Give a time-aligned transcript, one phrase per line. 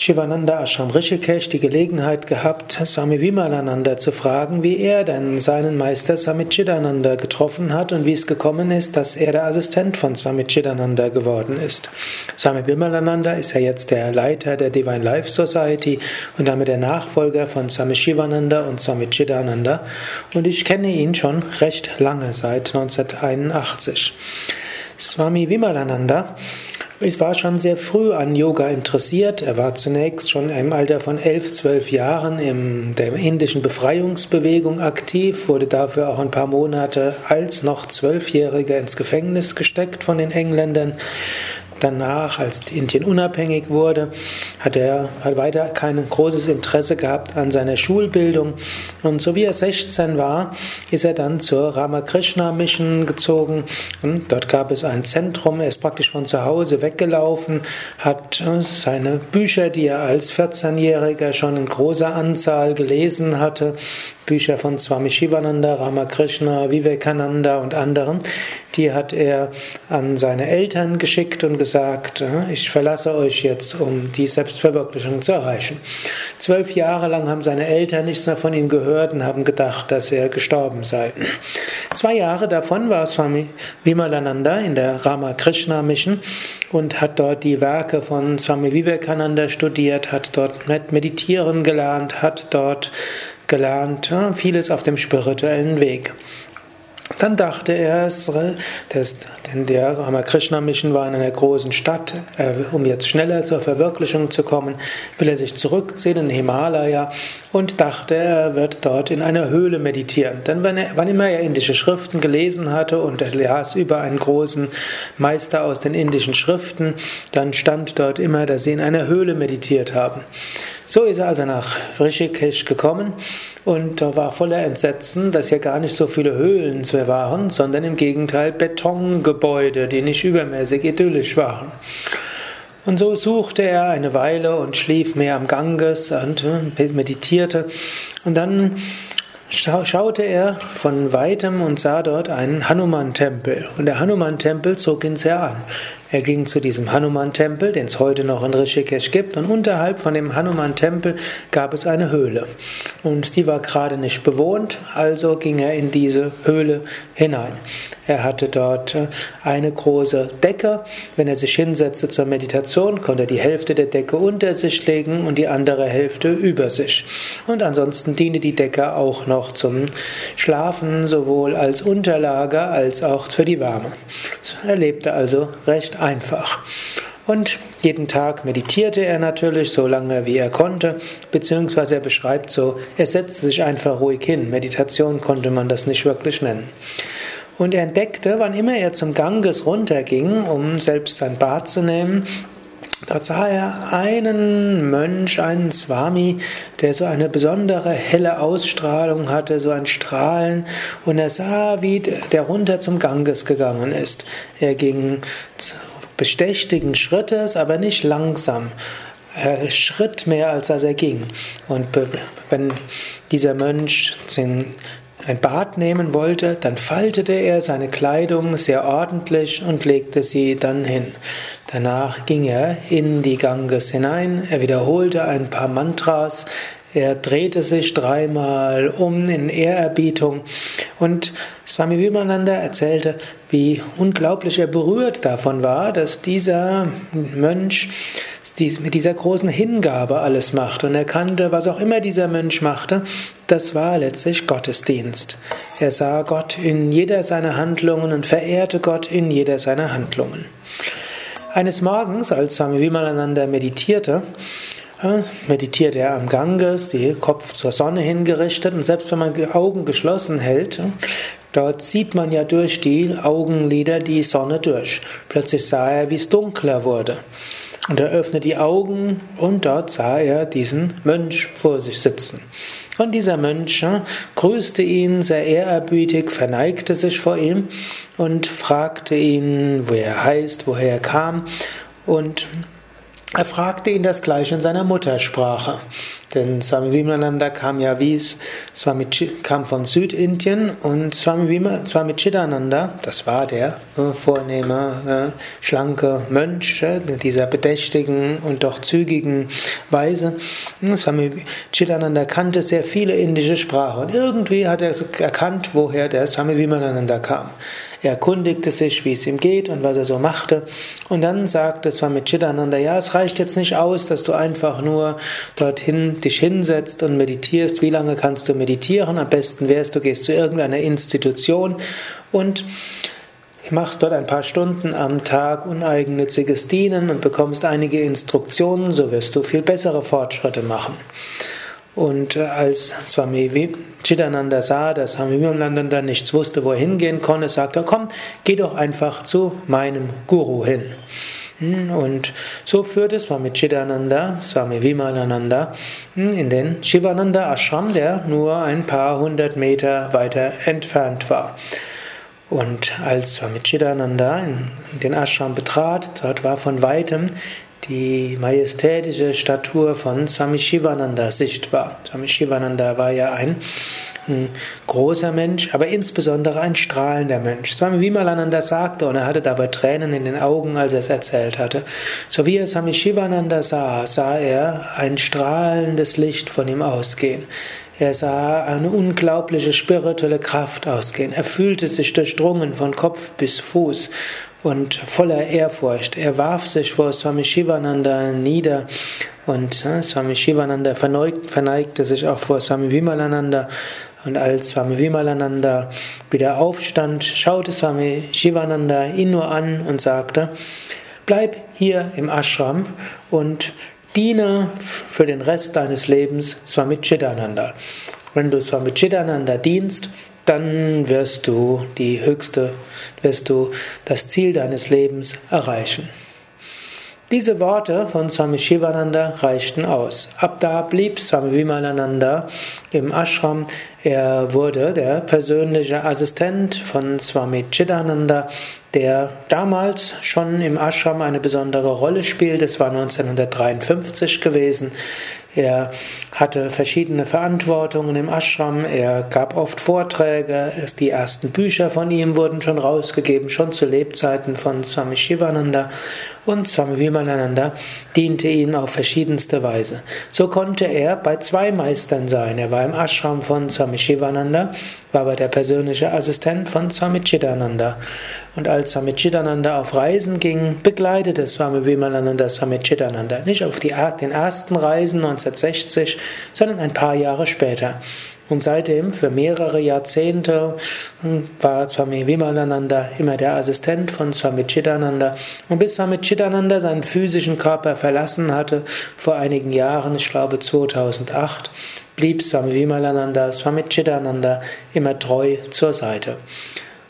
[0.00, 6.16] Shivananda Ashram Rishikesh die Gelegenheit gehabt, Swami Vimalananda zu fragen, wie er denn seinen Meister
[6.16, 10.44] Swami Chidananda getroffen hat und wie es gekommen ist, dass er der Assistent von Swami
[10.44, 11.90] Chidananda geworden ist.
[12.38, 15.98] Swami Vimalananda ist ja jetzt der Leiter der Divine Life Society
[16.38, 19.84] und damit der Nachfolger von Swami Shivananda und Swami Chidananda
[20.32, 24.12] und ich kenne ihn schon recht lange, seit 1981.
[24.96, 26.36] Swami Vimalananda
[27.00, 29.40] es war schon sehr früh an Yoga interessiert.
[29.42, 35.48] Er war zunächst schon im Alter von elf, zwölf Jahren in der indischen Befreiungsbewegung aktiv,
[35.48, 40.94] wurde dafür auch ein paar Monate als noch Zwölfjähriger ins Gefängnis gesteckt von den Engländern.
[41.80, 44.08] Danach, als Indien unabhängig wurde,
[44.60, 48.54] hat er hat weiter kein großes Interesse gehabt an seiner Schulbildung.
[49.02, 50.52] Und so wie er 16 war,
[50.90, 53.64] ist er dann zur Ramakrishna Mission gezogen.
[54.02, 55.60] Und dort gab es ein Zentrum.
[55.60, 57.62] Er ist praktisch von zu Hause weggelaufen,
[57.98, 63.74] hat seine Bücher, die er als 14-Jähriger schon in großer Anzahl gelesen hatte,
[64.28, 68.18] Bücher von Swami Shivananda, Ramakrishna, Vivekananda und anderen,
[68.76, 69.50] die hat er
[69.88, 75.32] an seine Eltern geschickt und gesagt, äh, ich verlasse euch jetzt, um die Selbstverwirklichung zu
[75.32, 75.80] erreichen.
[76.38, 80.12] Zwölf Jahre lang haben seine Eltern nichts mehr von ihm gehört und haben gedacht, dass
[80.12, 81.12] er gestorben sei.
[81.94, 83.46] Zwei Jahre davon war Swami
[83.82, 86.20] Vimalananda in der Ramakrishna Mission
[86.70, 92.92] und hat dort die Werke von Swami Vivekananda studiert, hat dort meditieren gelernt, hat dort
[93.48, 96.12] gelernt, vieles auf dem spirituellen Weg.
[97.18, 99.16] Dann dachte er, dass,
[99.52, 102.12] denn der Ramakrishna Mission war in einer großen Stadt,
[102.70, 104.74] um jetzt schneller zur Verwirklichung zu kommen,
[105.18, 107.10] will er sich zurückziehen in den Himalaya
[107.50, 110.44] und dachte, er wird dort in einer Höhle meditieren.
[110.46, 114.18] Denn wenn er, wann immer er indische Schriften gelesen hatte und er las über einen
[114.18, 114.68] großen
[115.16, 116.94] Meister aus den indischen Schriften,
[117.32, 120.20] dann stand dort immer, dass sie in einer Höhle meditiert haben.
[120.90, 123.12] So ist er also nach Rishikesh gekommen
[123.66, 128.52] und war voller Entsetzen, dass hier gar nicht so viele Höhlen waren, sondern im Gegenteil
[128.52, 131.70] Betongebäude, die nicht übermäßig idyllisch waren.
[132.86, 136.42] Und so suchte er eine Weile und schlief mehr am Ganges und
[136.78, 137.66] äh, meditierte.
[138.24, 138.76] Und dann
[139.50, 143.68] schaute er von weitem und sah dort einen Hanuman-Tempel.
[143.76, 145.56] Und der Hanuman-Tempel zog ihn sehr an.
[146.10, 150.14] Er ging zu diesem Hanuman-Tempel, den es heute noch in Rishikesh gibt, und unterhalb von
[150.14, 151.16] dem Hanuman-Tempel
[151.50, 152.46] gab es eine Höhle.
[153.02, 156.80] Und die war gerade nicht bewohnt, also ging er in diese Höhle
[157.14, 157.52] hinein.
[158.06, 159.08] Er hatte dort äh,
[159.42, 160.80] eine große Decke.
[161.16, 165.26] Wenn er sich hinsetzte zur Meditation, konnte er die Hälfte der Decke unter sich legen
[165.26, 167.04] und die andere Hälfte über sich.
[167.46, 169.86] Und ansonsten diente die Decke auch noch zum
[170.36, 173.92] Schlafen, sowohl als Unterlage als auch für die Wärme.
[174.66, 176.60] Er lebte also recht einfach.
[177.26, 180.98] Und jeden Tag meditierte er natürlich so lange wie er konnte,
[181.30, 184.48] beziehungsweise er beschreibt so, er setzte sich einfach ruhig hin.
[184.48, 186.70] Meditation konnte man das nicht wirklich nennen.
[187.58, 192.24] Und er entdeckte, wann immer er zum Ganges runterging, um selbst sein Bad zu nehmen,
[193.06, 196.40] Dort sah er einen Mönch, einen Swami,
[196.80, 200.66] der so eine besondere helle Ausstrahlung hatte, so ein Strahlen,
[201.04, 204.24] und er sah, wie der runter zum Ganges gegangen ist.
[204.58, 205.22] Er ging
[206.18, 208.70] bestechtigen Schrittes, aber nicht langsam.
[209.34, 211.22] Er schritt mehr, als dass er ging.
[211.68, 211.86] Und
[212.50, 212.72] wenn
[213.30, 220.22] dieser Mönch ein Bad nehmen wollte, dann faltete er seine Kleidung sehr ordentlich und legte
[220.22, 221.12] sie dann hin.
[221.70, 226.46] Danach ging er in die Ganges hinein, er wiederholte ein paar Mantras,
[226.94, 230.42] er drehte sich dreimal um in Ehrerbietung
[230.98, 231.32] und
[231.66, 233.18] Swami Vimananda erzählte,
[233.50, 237.90] wie unglaublich er berührt davon war, dass dieser Mönch
[238.80, 243.04] mit dieser großen Hingabe alles macht und erkannte, was auch immer dieser Mönch machte,
[243.46, 245.38] das war letztlich Gottesdienst.
[245.78, 250.46] Er sah Gott in jeder seiner Handlungen und verehrte Gott in jeder seiner Handlungen.
[251.54, 254.22] Eines Morgens, als Swami Vimalananda meditierte,
[255.02, 259.46] äh, meditierte er am Ganges, den Kopf zur Sonne hingerichtet und selbst wenn man die
[259.46, 260.80] Augen geschlossen hält,
[261.52, 265.00] Dort sieht man ja durch die Augenlider die Sonne durch.
[265.28, 267.18] Plötzlich sah er, wie es dunkler wurde.
[267.88, 272.42] Und er öffnete die Augen und dort sah er diesen Mönch vor sich sitzen.
[272.98, 274.04] Und dieser Mönch ja,
[274.34, 277.68] grüßte ihn sehr ehrerbietig, verneigte sich vor ihm
[278.18, 281.46] und fragte ihn, wo er heißt, woher er kam.
[282.04, 282.46] Und
[283.34, 285.80] er fragte ihn das gleich in seiner Muttersprache.
[286.34, 288.20] Denn Swami Vimalananda kam ja wie
[288.74, 289.06] Swami
[289.42, 296.22] kam von Südindien und Swami, Vima, Swami Chidananda, das war der äh, vornehme, äh, schlanke
[296.28, 299.48] Mönch, äh, dieser bedächtigen und doch zügigen
[299.90, 300.34] Weise.
[300.96, 306.58] Swami Chidananda kannte sehr viele indische Sprachen und irgendwie hat er erkannt, woher der Swami
[306.58, 307.50] Vimalananda kam.
[308.00, 310.62] Er erkundigte sich, wie es ihm geht und was er so machte.
[311.08, 315.16] Und dann sagte Swami Chidananda, ja, es reicht jetzt nicht aus, dass du einfach nur
[315.56, 317.82] dorthin dich hinsetzt und meditierst.
[317.82, 319.18] Wie lange kannst du meditieren?
[319.18, 321.76] Am besten wärst du gehst zu irgendeiner Institution
[322.32, 322.64] und
[323.70, 329.36] machst dort ein paar Stunden am Tag uneigennütziges Dienen und bekommst einige Instruktionen, so wirst
[329.36, 330.94] du viel bessere Fortschritte machen.
[331.98, 333.50] Und äh, als Swami
[334.04, 338.08] Chidananda sah, dass Swami Vivekananda nichts wusste, wo er hingehen konnte, sagte er, komm,
[338.44, 340.92] geh doch einfach zu meinem Guru hin.
[341.58, 342.32] Hm, und
[342.64, 345.72] so führte Swami Chidananda, Swami Vimalananda,
[346.14, 351.56] hm, in den Shivananda Ashram, der nur ein paar hundert Meter weiter entfernt war.
[352.48, 354.70] Und als Swami Chidananda in
[355.02, 357.30] den Ashram betrat, dort war von weitem
[357.88, 361.98] die majestätische Statur von Swami Shivananda sichtbar.
[362.08, 363.56] Swami Shivananda war ja ein,
[364.28, 364.50] ein
[364.86, 367.72] großer Mensch, aber insbesondere ein strahlender Mensch.
[367.72, 371.58] Swami Vimalananda sagte, und er hatte dabei Tränen in den Augen, als er es erzählt
[371.58, 371.82] hatte,
[372.28, 377.44] so wie er Swami Shivananda sah, sah er ein strahlendes Licht von ihm ausgehen.
[378.00, 381.32] Er sah eine unglaubliche spirituelle Kraft ausgehen.
[381.32, 384.10] Er fühlte sich durchdrungen von Kopf bis Fuß
[384.62, 386.16] und voller Ehrfurcht.
[386.16, 388.86] Er warf sich vor Swami Shivananda nieder
[389.46, 393.68] und äh, Swami Shivananda verneigt, verneigte sich auch vor Swami Vimalananda.
[394.24, 395.90] Und als Swami Vimalananda
[396.30, 400.50] wieder aufstand, schaute Swami Shivananda ihn nur an und sagte,
[401.24, 402.86] bleib hier im Ashram
[403.30, 403.72] und
[404.16, 404.70] diene
[405.08, 407.74] für den Rest deines Lebens Swami Chidananda.
[408.34, 410.08] Wenn du Swami Chidananda dienst,
[410.48, 412.70] dann wirst du die höchste,
[413.22, 413.72] wirst du
[414.06, 416.08] das Ziel deines Lebens erreichen.
[417.30, 420.30] Diese Worte von Swami Shivananda reichten aus.
[420.38, 422.48] Ab da blieb Swami Vimalananda
[422.90, 423.66] im Ashram.
[424.02, 428.48] Er wurde der persönliche Assistent von Swami Chidananda,
[428.94, 432.62] der damals schon im Ashram eine besondere Rolle spielt.
[432.62, 434.92] Es war 1953 gewesen.
[435.54, 435.90] Er
[436.32, 442.60] hatte verschiedene Verantwortungen im Ashram, er gab oft Vorträge, die ersten Bücher von ihm wurden
[442.60, 445.90] schon rausgegeben, schon zu Lebzeiten von Swami Shivananda
[446.48, 447.72] und Swami Vimalananda
[448.16, 450.02] diente ihm auf verschiedenste Weise.
[450.30, 452.58] So konnte er bei zwei Meistern sein.
[452.58, 454.72] Er war im Ashram von Swami Shivananda,
[455.12, 457.98] war aber der persönliche Assistent von Swami Chidananda.
[458.56, 463.94] Und als Swami Chidananda auf Reisen ging, begleitete Swami Vimalananda Swami Chidananda nicht auf die,
[464.20, 466.18] den ersten Reisen 1960,
[466.52, 468.00] sondern ein paar Jahre später.
[468.48, 470.76] Und seitdem, für mehrere Jahrzehnte,
[471.22, 475.36] hm, war Swami Vimalananda immer der Assistent von Swami Chidananda.
[475.68, 478.82] Und bis Swami Chidananda seinen physischen Körper verlassen hatte,
[479.16, 481.70] vor einigen Jahren, ich glaube 2008,
[482.16, 484.60] blieb Swami Vimalananda, Swami Chidananda
[484.94, 486.38] immer treu zur Seite.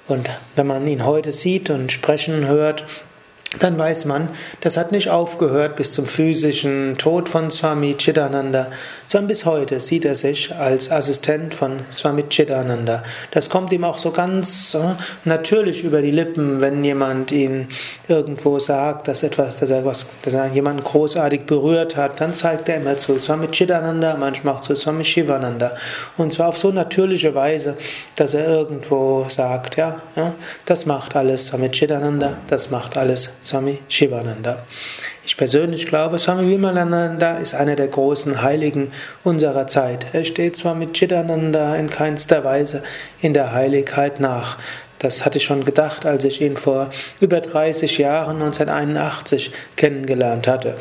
[0.08, 2.84] Und wenn man ihn heute sieht und sprechen hört,
[3.60, 4.28] dann weiß man,
[4.60, 8.66] das hat nicht aufgehört bis zum physischen Tod von Swami Chidananda,
[9.06, 13.02] sondern bis heute sieht er sich als Assistent von Swami Chidananda.
[13.30, 17.68] Das kommt ihm auch so ganz äh, natürlich über die Lippen, wenn jemand ihn
[18.06, 22.68] irgendwo sagt, dass etwas, dass er was, dass er jemanden großartig berührt hat, dann zeigt
[22.68, 25.74] er immer zu Swami Chidananda, manchmal auch zu Swami Shivananda.
[26.18, 27.78] Und zwar auf so natürliche Weise,
[28.16, 30.34] dass er irgendwo sagt, ja, ja
[30.66, 34.62] das macht alles Swami Chidananda, das macht alles Swami Shivananda.
[35.24, 38.92] Ich persönlich glaube, Swami Vimalananda ist einer der großen Heiligen
[39.24, 40.04] unserer Zeit.
[40.12, 42.82] Er steht zwar mit Chidananda in keinster Weise
[43.22, 44.58] in der Heiligkeit nach.
[44.98, 46.90] Das hatte ich schon gedacht, als ich ihn vor
[47.20, 50.76] über 30 Jahren, 1981, kennengelernt hatte.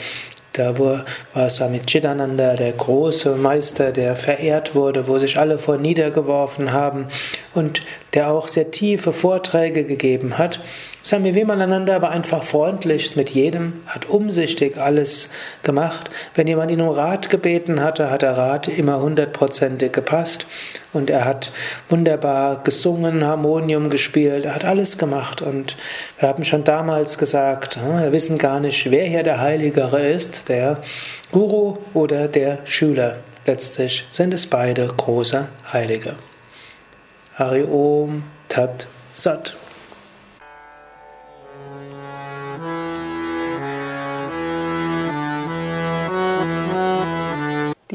[0.52, 1.06] Da war
[1.50, 7.08] Swami Chidananda der große Meister, der verehrt wurde, wo sich alle vor niedergeworfen haben
[7.54, 7.84] und
[8.14, 10.60] der auch sehr tiefe Vorträge gegeben hat.
[11.08, 15.30] Swami Vimalananda war einfach freundlich mit jedem, hat umsichtig alles
[15.64, 16.10] gemacht.
[16.36, 20.48] Wenn jemand ihn um Rat gebeten hatte, hat der Rat immer hundertprozentig gepasst.
[20.92, 21.54] Und er hat
[21.88, 25.42] wunderbar gesungen, Harmonium gespielt, er hat alles gemacht.
[25.42, 25.78] Und
[26.20, 30.50] wir haben schon damals gesagt, hm, wir wissen gar nicht, wer hier der Heiligere ist,
[30.50, 30.82] der
[31.32, 33.16] Guru oder der Schüler.
[33.46, 36.18] Letztlich sind es beide große Heilige.
[37.36, 39.56] Hari Om Tat Sat.